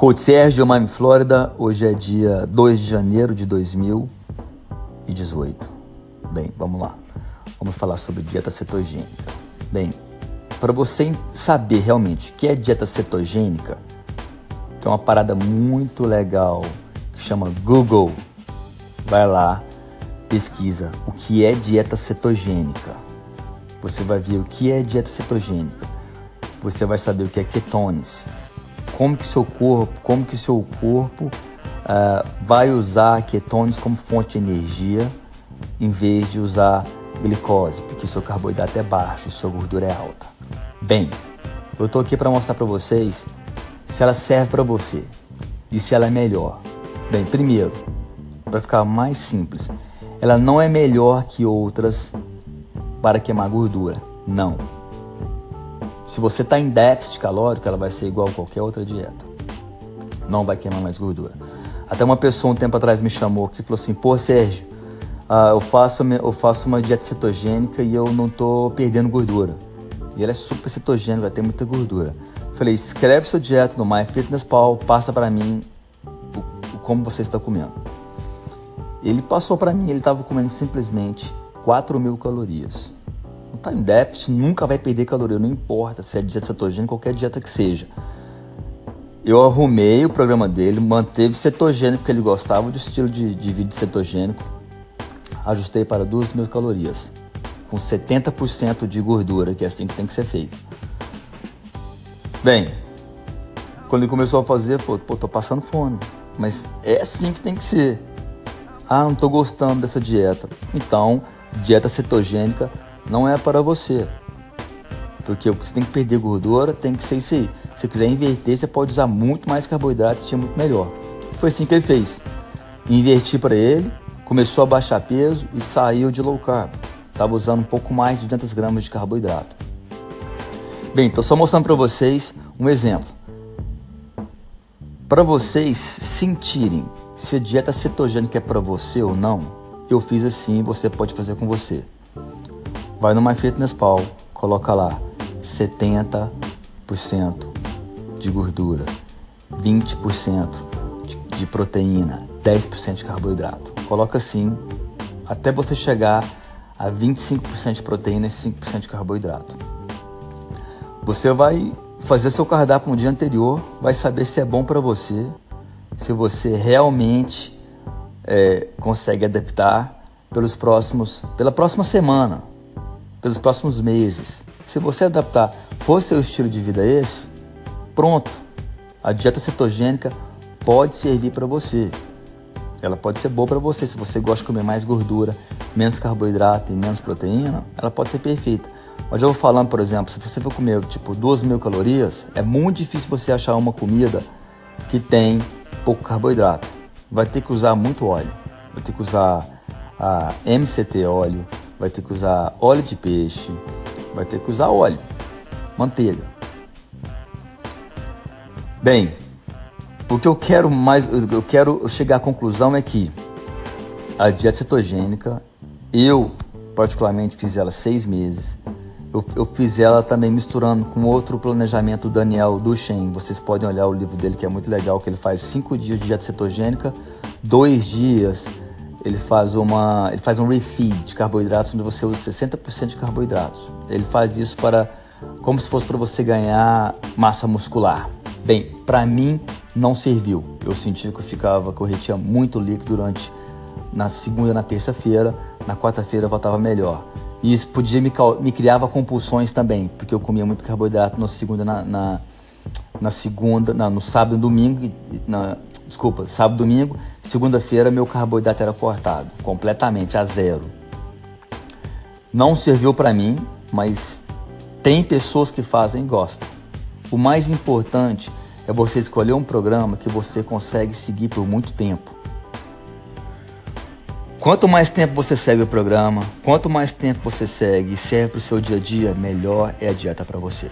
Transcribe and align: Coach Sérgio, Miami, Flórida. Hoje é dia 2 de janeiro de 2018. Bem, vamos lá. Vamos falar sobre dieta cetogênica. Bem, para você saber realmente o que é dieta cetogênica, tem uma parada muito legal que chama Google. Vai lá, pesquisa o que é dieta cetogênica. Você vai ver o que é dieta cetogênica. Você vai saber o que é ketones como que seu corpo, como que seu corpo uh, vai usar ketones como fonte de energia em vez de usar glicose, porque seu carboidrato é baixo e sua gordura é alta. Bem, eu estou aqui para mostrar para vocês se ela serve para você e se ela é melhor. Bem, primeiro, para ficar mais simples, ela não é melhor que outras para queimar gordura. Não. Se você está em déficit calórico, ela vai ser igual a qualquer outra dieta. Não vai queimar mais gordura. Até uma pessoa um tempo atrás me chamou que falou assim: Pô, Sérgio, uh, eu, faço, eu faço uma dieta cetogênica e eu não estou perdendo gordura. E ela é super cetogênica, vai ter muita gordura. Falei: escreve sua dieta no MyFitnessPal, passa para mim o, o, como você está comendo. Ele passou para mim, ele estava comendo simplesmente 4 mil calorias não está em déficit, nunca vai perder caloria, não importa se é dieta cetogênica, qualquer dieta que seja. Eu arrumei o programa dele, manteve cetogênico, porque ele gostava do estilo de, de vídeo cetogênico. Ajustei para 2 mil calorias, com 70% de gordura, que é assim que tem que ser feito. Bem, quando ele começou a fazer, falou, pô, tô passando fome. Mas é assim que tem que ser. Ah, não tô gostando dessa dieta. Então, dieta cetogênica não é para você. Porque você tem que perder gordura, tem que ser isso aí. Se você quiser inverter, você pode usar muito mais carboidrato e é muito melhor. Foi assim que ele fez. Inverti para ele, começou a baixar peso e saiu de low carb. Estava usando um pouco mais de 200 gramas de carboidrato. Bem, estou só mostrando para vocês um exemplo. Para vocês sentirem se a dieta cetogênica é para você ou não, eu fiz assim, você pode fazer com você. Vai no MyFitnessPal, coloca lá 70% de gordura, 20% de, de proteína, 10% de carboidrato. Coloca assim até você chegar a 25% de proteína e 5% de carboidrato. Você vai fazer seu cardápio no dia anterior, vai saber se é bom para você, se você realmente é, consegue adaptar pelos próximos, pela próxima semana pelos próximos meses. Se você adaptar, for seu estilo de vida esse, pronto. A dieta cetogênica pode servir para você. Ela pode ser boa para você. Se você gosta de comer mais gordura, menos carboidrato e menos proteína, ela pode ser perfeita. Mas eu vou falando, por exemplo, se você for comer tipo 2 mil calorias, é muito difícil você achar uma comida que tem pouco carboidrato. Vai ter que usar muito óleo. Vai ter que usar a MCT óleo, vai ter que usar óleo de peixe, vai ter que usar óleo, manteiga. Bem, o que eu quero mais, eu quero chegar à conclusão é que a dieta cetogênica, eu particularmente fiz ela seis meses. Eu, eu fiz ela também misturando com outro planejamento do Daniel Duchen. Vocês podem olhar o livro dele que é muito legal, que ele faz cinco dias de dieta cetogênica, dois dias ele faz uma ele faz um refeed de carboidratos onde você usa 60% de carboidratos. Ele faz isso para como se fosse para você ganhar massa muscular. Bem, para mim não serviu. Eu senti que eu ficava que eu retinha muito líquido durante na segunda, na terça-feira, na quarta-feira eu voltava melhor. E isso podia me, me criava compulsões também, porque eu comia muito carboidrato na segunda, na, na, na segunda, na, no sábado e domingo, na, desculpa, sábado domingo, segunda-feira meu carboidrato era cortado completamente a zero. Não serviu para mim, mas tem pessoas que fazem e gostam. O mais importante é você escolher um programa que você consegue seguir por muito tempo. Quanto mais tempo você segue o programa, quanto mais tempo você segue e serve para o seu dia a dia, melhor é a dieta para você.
Coach 0.00 0.20
Sérgio, 0.20 0.66
Miami, 0.66 0.86
Flórida. 0.86 1.52
Hoje 1.58 1.86
é 1.86 1.92
dia 1.92 2.46
2 2.46 2.80
de 2.80 2.86
janeiro 2.86 3.34
de 3.34 3.44
2018. 3.44 5.70
Bem, 6.32 6.50
vamos 6.56 6.80
lá. 6.80 6.94
Vamos 7.58 7.76
falar 7.76 7.98
sobre 7.98 8.22
dieta 8.22 8.48
cetogênica. 8.48 9.30
Bem, 9.70 9.92
para 10.58 10.72
você 10.72 11.12
saber 11.34 11.80
realmente 11.80 12.30
o 12.30 12.34
que 12.34 12.48
é 12.48 12.54
dieta 12.54 12.86
cetogênica, 12.86 13.76
tem 14.80 14.90
uma 14.90 14.98
parada 14.98 15.34
muito 15.34 16.06
legal 16.06 16.64
que 17.12 17.22
chama 17.22 17.52
Google. 17.62 18.10
Vai 19.04 19.26
lá, 19.26 19.62
pesquisa 20.30 20.90
o 21.06 21.12
que 21.12 21.44
é 21.44 21.52
dieta 21.52 21.94
cetogênica. 21.94 22.96
Você 23.82 24.02
vai 24.02 24.18
ver 24.18 24.38
o 24.38 24.44
que 24.44 24.72
é 24.72 24.80
dieta 24.80 25.10
cetogênica. 25.10 25.86
Você 26.62 26.86
vai 26.86 26.96
saber 26.96 27.24
o 27.24 27.28
que 27.28 27.40
é 27.40 27.44
ketones 27.44 28.24
como 29.00 29.16
que 29.16 29.24
seu 29.24 29.46
corpo, 29.46 29.98
como 30.02 30.26
que 30.26 30.36
seu 30.36 30.62
corpo 30.78 31.24
uh, 31.24 32.28
vai 32.46 32.70
usar 32.70 33.22
ketones 33.22 33.78
como 33.78 33.96
fonte 33.96 34.38
de 34.38 34.44
energia 34.46 35.10
em 35.80 35.88
vez 35.88 36.30
de 36.30 36.38
usar 36.38 36.84
glicose, 37.22 37.80
porque 37.80 38.06
seu 38.06 38.20
carboidrato 38.20 38.78
é 38.78 38.82
baixo 38.82 39.28
e 39.28 39.30
sua 39.30 39.48
gordura 39.48 39.86
é 39.86 39.90
alta. 39.90 40.26
Bem, 40.82 41.08
eu 41.78 41.86
estou 41.86 42.02
aqui 42.02 42.14
para 42.14 42.28
mostrar 42.28 42.54
para 42.54 42.66
vocês 42.66 43.24
se 43.88 44.02
ela 44.02 44.12
serve 44.12 44.50
para 44.50 44.62
você 44.62 45.02
e 45.72 45.80
se 45.80 45.94
ela 45.94 46.06
é 46.06 46.10
melhor. 46.10 46.60
Bem, 47.10 47.24
primeiro, 47.24 47.72
para 48.44 48.60
ficar 48.60 48.84
mais 48.84 49.16
simples, 49.16 49.66
ela 50.20 50.36
não 50.36 50.60
é 50.60 50.68
melhor 50.68 51.24
que 51.24 51.46
outras 51.46 52.12
para 53.00 53.18
queimar 53.18 53.48
gordura. 53.48 53.96
Não. 54.26 54.58
Se 56.10 56.20
você 56.20 56.42
está 56.42 56.58
em 56.58 56.68
déficit 56.68 57.20
calórico, 57.20 57.68
ela 57.68 57.76
vai 57.76 57.88
ser 57.88 58.08
igual 58.08 58.26
a 58.26 58.32
qualquer 58.32 58.60
outra 58.60 58.84
dieta. 58.84 59.14
Não 60.28 60.44
vai 60.44 60.56
queimar 60.56 60.80
mais 60.80 60.98
gordura. 60.98 61.32
Até 61.88 62.04
uma 62.04 62.16
pessoa 62.16 62.52
um 62.52 62.56
tempo 62.56 62.76
atrás 62.76 63.00
me 63.00 63.08
chamou 63.08 63.46
que 63.46 63.62
falou 63.62 63.80
assim: 63.80 63.94
Pô, 63.94 64.18
Sérgio, 64.18 64.66
uh, 65.28 65.50
eu, 65.50 65.60
faço, 65.60 66.02
eu 66.02 66.32
faço 66.32 66.66
uma 66.66 66.82
dieta 66.82 67.04
cetogênica 67.04 67.80
e 67.80 67.94
eu 67.94 68.12
não 68.12 68.26
estou 68.26 68.72
perdendo 68.72 69.08
gordura. 69.08 69.54
E 70.16 70.22
ela 70.24 70.32
é 70.32 70.34
super 70.34 70.68
cetogênica, 70.68 71.22
vai 71.22 71.30
ter 71.30 71.42
muita 71.42 71.64
gordura. 71.64 72.12
Falei: 72.56 72.74
escreve 72.74 73.28
sua 73.28 73.38
dieta 73.38 73.76
no 73.78 73.84
MyFitnessPal, 73.84 74.78
passa 74.78 75.12
para 75.12 75.30
mim 75.30 75.62
o, 76.04 76.40
o, 76.74 76.78
como 76.80 77.04
você 77.04 77.22
está 77.22 77.38
comendo. 77.38 77.72
Ele 79.00 79.22
passou 79.22 79.56
para 79.56 79.72
mim, 79.72 79.88
ele 79.88 80.00
estava 80.00 80.24
comendo 80.24 80.48
simplesmente 80.48 81.32
4 81.64 82.00
mil 82.00 82.16
calorias 82.16 82.90
não 83.50 83.56
está 83.56 83.72
em 83.72 83.82
déficit, 83.82 84.30
nunca 84.30 84.66
vai 84.66 84.78
perder 84.78 85.04
caloria, 85.04 85.38
não 85.38 85.48
importa 85.48 86.02
se 86.02 86.18
é 86.18 86.22
dieta 86.22 86.46
cetogênica, 86.46 86.88
qualquer 86.88 87.14
dieta 87.14 87.40
que 87.40 87.50
seja. 87.50 87.86
Eu 89.24 89.42
arrumei 89.44 90.04
o 90.06 90.08
programa 90.08 90.48
dele, 90.48 90.80
manteve 90.80 91.34
cetogênico, 91.34 91.98
porque 91.98 92.12
ele 92.12 92.22
gostava 92.22 92.70
do 92.70 92.76
estilo 92.76 93.08
de, 93.08 93.34
de 93.34 93.52
vídeo 93.52 93.74
cetogênico. 93.74 94.42
Ajustei 95.44 95.84
para 95.84 96.04
2 96.04 96.32
mil 96.32 96.46
calorias, 96.46 97.10
com 97.68 97.76
70% 97.76 98.86
de 98.86 99.00
gordura, 99.00 99.54
que 99.54 99.64
é 99.64 99.66
assim 99.66 99.86
que 99.86 99.94
tem 99.94 100.06
que 100.06 100.14
ser 100.14 100.24
feito. 100.24 100.56
Bem, 102.42 102.68
quando 103.88 104.02
ele 104.02 104.10
começou 104.10 104.40
a 104.40 104.44
fazer, 104.44 104.78
falou, 104.78 104.98
pô, 104.98 105.16
tô 105.16 105.28
passando 105.28 105.60
fome. 105.60 105.98
Mas 106.38 106.64
é 106.82 107.02
assim 107.02 107.32
que 107.32 107.40
tem 107.40 107.54
que 107.54 107.62
ser. 107.62 108.00
Ah, 108.88 109.04
não 109.04 109.14
tô 109.14 109.28
gostando 109.28 109.82
dessa 109.82 110.00
dieta. 110.00 110.48
Então, 110.72 111.22
dieta 111.64 111.88
cetogênica 111.88 112.70
não 113.08 113.28
é 113.28 113.38
para 113.38 113.62
você. 113.62 114.06
Porque 115.24 115.50
você 115.50 115.72
tem 115.72 115.82
que 115.82 115.90
perder 115.90 116.18
gordura, 116.18 116.72
tem 116.72 116.92
que 116.92 117.04
ser 117.04 117.16
isso 117.16 117.34
aí. 117.34 117.48
Se 117.76 117.82
você 117.82 117.88
quiser 117.88 118.06
inverter, 118.06 118.58
você 118.58 118.66
pode 118.66 118.90
usar 118.90 119.06
muito 119.06 119.48
mais 119.48 119.66
carboidrato 119.66 120.24
e 120.28 120.34
é 120.34 120.36
muito 120.36 120.58
melhor. 120.58 120.88
Foi 121.38 121.48
assim 121.48 121.64
que 121.64 121.74
ele 121.74 121.84
fez. 121.84 122.20
Inverti 122.88 123.38
para 123.38 123.54
ele, 123.54 123.90
começou 124.24 124.62
a 124.64 124.66
baixar 124.66 125.00
peso 125.00 125.46
e 125.54 125.60
saiu 125.60 126.10
de 126.10 126.20
low 126.20 126.38
carb. 126.38 126.70
Estava 127.12 127.34
usando 127.34 127.60
um 127.60 127.64
pouco 127.64 127.94
mais 127.94 128.20
de 128.20 128.26
200 128.26 128.52
gramas 128.52 128.84
de 128.84 128.90
carboidrato. 128.90 129.54
Bem, 130.94 131.08
estou 131.08 131.22
só 131.22 131.36
mostrando 131.36 131.64
para 131.64 131.74
vocês 131.74 132.34
um 132.58 132.68
exemplo. 132.68 133.08
Para 135.08 135.22
vocês 135.22 135.78
sentirem 135.78 136.84
se 137.16 137.36
a 137.36 137.38
dieta 137.38 137.72
cetogênica 137.72 138.38
é 138.38 138.40
para 138.40 138.58
você 138.58 139.02
ou 139.02 139.14
não, 139.14 139.40
eu 139.90 140.00
fiz 140.00 140.24
assim, 140.24 140.62
você 140.62 140.88
pode 140.88 141.14
fazer 141.14 141.36
com 141.36 141.46
você. 141.46 141.84
Vai 143.00 143.14
no 143.14 143.22
MyFitnessPal, 143.22 144.02
coloca 144.34 144.74
lá 144.74 145.00
70% 145.42 146.28
de 148.18 148.30
gordura, 148.30 148.84
20% 149.50 150.48
de, 151.06 151.16
de 151.38 151.46
proteína, 151.46 152.28
10% 152.44 152.96
de 152.96 153.04
carboidrato. 153.06 153.72
Coloca 153.88 154.18
assim 154.18 154.54
até 155.24 155.50
você 155.50 155.74
chegar 155.74 156.22
a 156.78 156.90
25% 156.90 157.72
de 157.72 157.82
proteína 157.82 158.26
e 158.26 158.30
5% 158.30 158.80
de 158.80 158.88
carboidrato. 158.88 159.56
Você 161.02 161.32
vai 161.32 161.72
fazer 162.00 162.30
seu 162.30 162.44
cardápio 162.44 162.90
no 162.90 162.98
dia 162.98 163.08
anterior, 163.08 163.62
vai 163.80 163.94
saber 163.94 164.26
se 164.26 164.42
é 164.42 164.44
bom 164.44 164.62
para 164.62 164.78
você, 164.78 165.26
se 165.96 166.12
você 166.12 166.54
realmente 166.54 167.58
é, 168.24 168.68
consegue 168.78 169.24
adaptar 169.24 170.04
pelos 170.30 170.54
próximos, 170.54 171.22
pela 171.38 171.50
próxima 171.50 171.82
semana 171.82 172.49
pelos 173.20 173.38
próximos 173.38 173.80
meses. 173.80 174.42
Se 174.66 174.78
você 174.78 175.04
adaptar, 175.04 175.54
for 175.80 176.00
seu 176.02 176.20
estilo 176.20 176.48
de 176.48 176.60
vida 176.60 176.84
esse, 176.84 177.26
pronto. 177.94 178.30
A 179.02 179.12
dieta 179.12 179.40
cetogênica 179.40 180.12
pode 180.64 180.96
servir 180.96 181.30
para 181.30 181.46
você. 181.46 181.90
Ela 182.82 182.96
pode 182.96 183.18
ser 183.20 183.28
boa 183.28 183.48
para 183.48 183.58
você. 183.58 183.86
Se 183.86 183.96
você 183.96 184.20
gosta 184.20 184.42
de 184.42 184.46
comer 184.46 184.62
mais 184.62 184.84
gordura, 184.84 185.36
menos 185.74 185.98
carboidrato 185.98 186.72
e 186.72 186.74
menos 186.74 187.00
proteína, 187.00 187.64
ela 187.76 187.90
pode 187.90 188.10
ser 188.10 188.18
perfeita. 188.18 188.68
Mas 189.10 189.22
eu 189.22 189.32
vou 189.32 189.36
falando, 189.36 189.68
por 189.68 189.80
exemplo, 189.80 190.12
se 190.12 190.20
você 190.20 190.40
for 190.40 190.52
comer 190.52 190.84
tipo 190.84 191.14
2 191.14 191.42
mil 191.42 191.58
calorias, 191.58 192.24
é 192.34 192.42
muito 192.42 192.76
difícil 192.78 193.08
você 193.08 193.32
achar 193.32 193.56
uma 193.56 193.72
comida 193.72 194.22
que 194.88 195.00
tem 195.00 195.42
pouco 195.84 196.02
carboidrato. 196.04 196.68
Vai 197.10 197.26
ter 197.26 197.40
que 197.40 197.52
usar 197.52 197.74
muito 197.74 198.06
óleo. 198.06 198.32
Vai 198.72 198.82
ter 198.82 198.92
que 198.92 199.02
usar 199.02 199.46
a 199.98 200.32
MCT 200.46 201.04
óleo, 201.04 201.44
vai 201.80 201.88
ter 201.88 202.02
que 202.02 202.12
usar 202.12 202.54
óleo 202.60 202.82
de 202.82 202.94
peixe, 202.94 203.50
vai 204.14 204.26
ter 204.26 204.38
que 204.38 204.50
usar 204.50 204.68
óleo, 204.68 204.98
manteiga. 205.78 206.22
Bem, 208.82 209.14
o 210.08 210.18
que 210.18 210.28
eu 210.28 210.36
quero 210.36 210.70
mais, 210.70 211.08
eu 211.32 211.42
quero 211.42 211.88
chegar 211.88 212.16
à 212.16 212.20
conclusão 212.20 212.76
é 212.76 212.82
que 212.82 213.10
a 214.18 214.28
dieta 214.28 214.58
cetogênica, 214.58 215.42
eu 215.90 216.32
particularmente 216.76 217.36
fiz 217.36 217.56
ela 217.56 217.70
seis 217.70 218.04
meses. 218.04 218.58
Eu, 219.12 219.24
eu 219.34 219.46
fiz 219.46 219.80
ela 219.80 220.02
também 220.02 220.30
misturando 220.30 220.84
com 220.84 221.04
outro 221.04 221.38
planejamento 221.38 222.08
do 222.08 222.14
Daniel 222.14 222.60
Duchen. 222.60 223.10
Vocês 223.12 223.40
podem 223.40 223.68
olhar 223.68 223.86
o 223.86 223.92
livro 223.92 224.16
dele 224.16 224.36
que 224.36 224.46
é 224.46 224.48
muito 224.48 224.70
legal, 224.70 225.00
que 225.00 225.08
ele 225.08 225.16
faz 225.16 225.40
cinco 225.40 225.76
dias 225.76 225.98
de 225.98 226.06
dieta 226.06 226.22
cetogênica, 226.22 226.94
dois 227.42 227.86
dias 227.86 228.46
ele 229.04 229.18
faz 229.18 229.54
uma 229.54 230.08
ele 230.12 230.20
faz 230.20 230.38
um 230.38 230.46
refeed 230.46 231.04
de 231.04 231.14
carboidratos 231.14 231.74
onde 231.74 231.82
você 231.82 232.04
usa 232.04 232.30
60% 232.30 232.86
de 232.86 232.96
carboidratos. 232.96 233.60
Ele 233.88 234.04
faz 234.04 234.36
isso 234.36 234.56
para 234.56 234.90
como 235.42 235.58
se 235.58 235.68
fosse 235.68 235.86
para 235.86 235.96
você 235.96 236.22
ganhar 236.22 236.94
massa 237.16 237.46
muscular. 237.46 238.08
Bem, 238.44 238.64
para 238.86 239.04
mim 239.04 239.40
não 239.74 239.94
serviu. 239.94 240.44
Eu 240.64 240.74
senti 240.74 241.10
que 241.10 241.18
eu 241.18 241.24
ficava 241.24 241.72
que 241.72 241.80
eu 241.80 241.86
retinha 241.86 242.16
muito 242.16 242.58
líquido 242.58 242.96
durante 242.96 243.32
na 243.92 244.08
segunda, 244.08 244.54
na 244.54 244.62
terça-feira, 244.62 245.34
na 245.66 245.76
quarta-feira 245.76 246.26
eu 246.26 246.30
voltava 246.30 246.58
melhor. 246.58 247.04
E 247.42 247.52
isso 247.52 247.68
podia 247.68 248.00
me, 248.00 248.12
me 248.40 248.52
criava 248.52 248.86
compulsões 248.86 249.50
também, 249.50 249.90
porque 249.96 250.14
eu 250.14 250.20
comia 250.20 250.44
muito 250.44 250.62
carboidrato 250.62 251.18
na 251.18 251.26
segunda, 251.26 251.64
na, 251.64 251.82
na, 251.82 252.20
na 253.00 253.10
segunda, 253.10 253.72
na, 253.72 253.88
no 253.88 254.00
sábado 254.00 254.36
e 254.36 254.38
domingo, 254.38 254.90
na, 255.26 255.56
desculpa, 255.90 256.26
sábado 256.28 256.58
domingo, 256.58 256.96
segunda-feira 257.22 257.90
meu 257.90 258.06
carboidrato 258.06 258.62
era 258.62 258.72
cortado 258.72 259.28
completamente 259.42 260.16
a 260.16 260.24
zero. 260.24 260.62
Não 262.32 262.54
serviu 262.54 262.94
para 262.94 263.12
mim, 263.12 263.36
mas 263.72 264.22
tem 264.82 265.02
pessoas 265.02 265.50
que 265.50 265.62
fazem 265.62 266.04
e 266.04 266.06
gostam. 266.06 266.48
O 267.10 267.18
mais 267.18 267.50
importante 267.50 268.30
é 268.68 268.72
você 268.72 269.00
escolher 269.00 269.32
um 269.32 269.42
programa 269.42 269.96
que 269.96 270.08
você 270.08 270.42
consegue 270.42 270.94
seguir 270.94 271.28
por 271.28 271.46
muito 271.46 271.72
tempo. 271.72 272.14
Quanto 274.38 274.68
mais 274.68 274.88
tempo 274.88 275.12
você 275.12 275.36
segue 275.36 275.62
o 275.62 275.66
programa, 275.66 276.22
quanto 276.42 276.70
mais 276.70 276.92
tempo 276.92 277.28
você 277.28 277.46
segue 277.46 277.94
e 277.94 277.96
serve 277.96 278.28
para 278.28 278.38
o 278.38 278.40
seu 278.40 278.60
dia 278.60 278.76
a 278.76 278.80
dia, 278.80 279.12
melhor 279.12 279.74
é 279.80 279.88
a 279.88 279.92
dieta 279.92 280.24
para 280.24 280.38
você. 280.38 280.70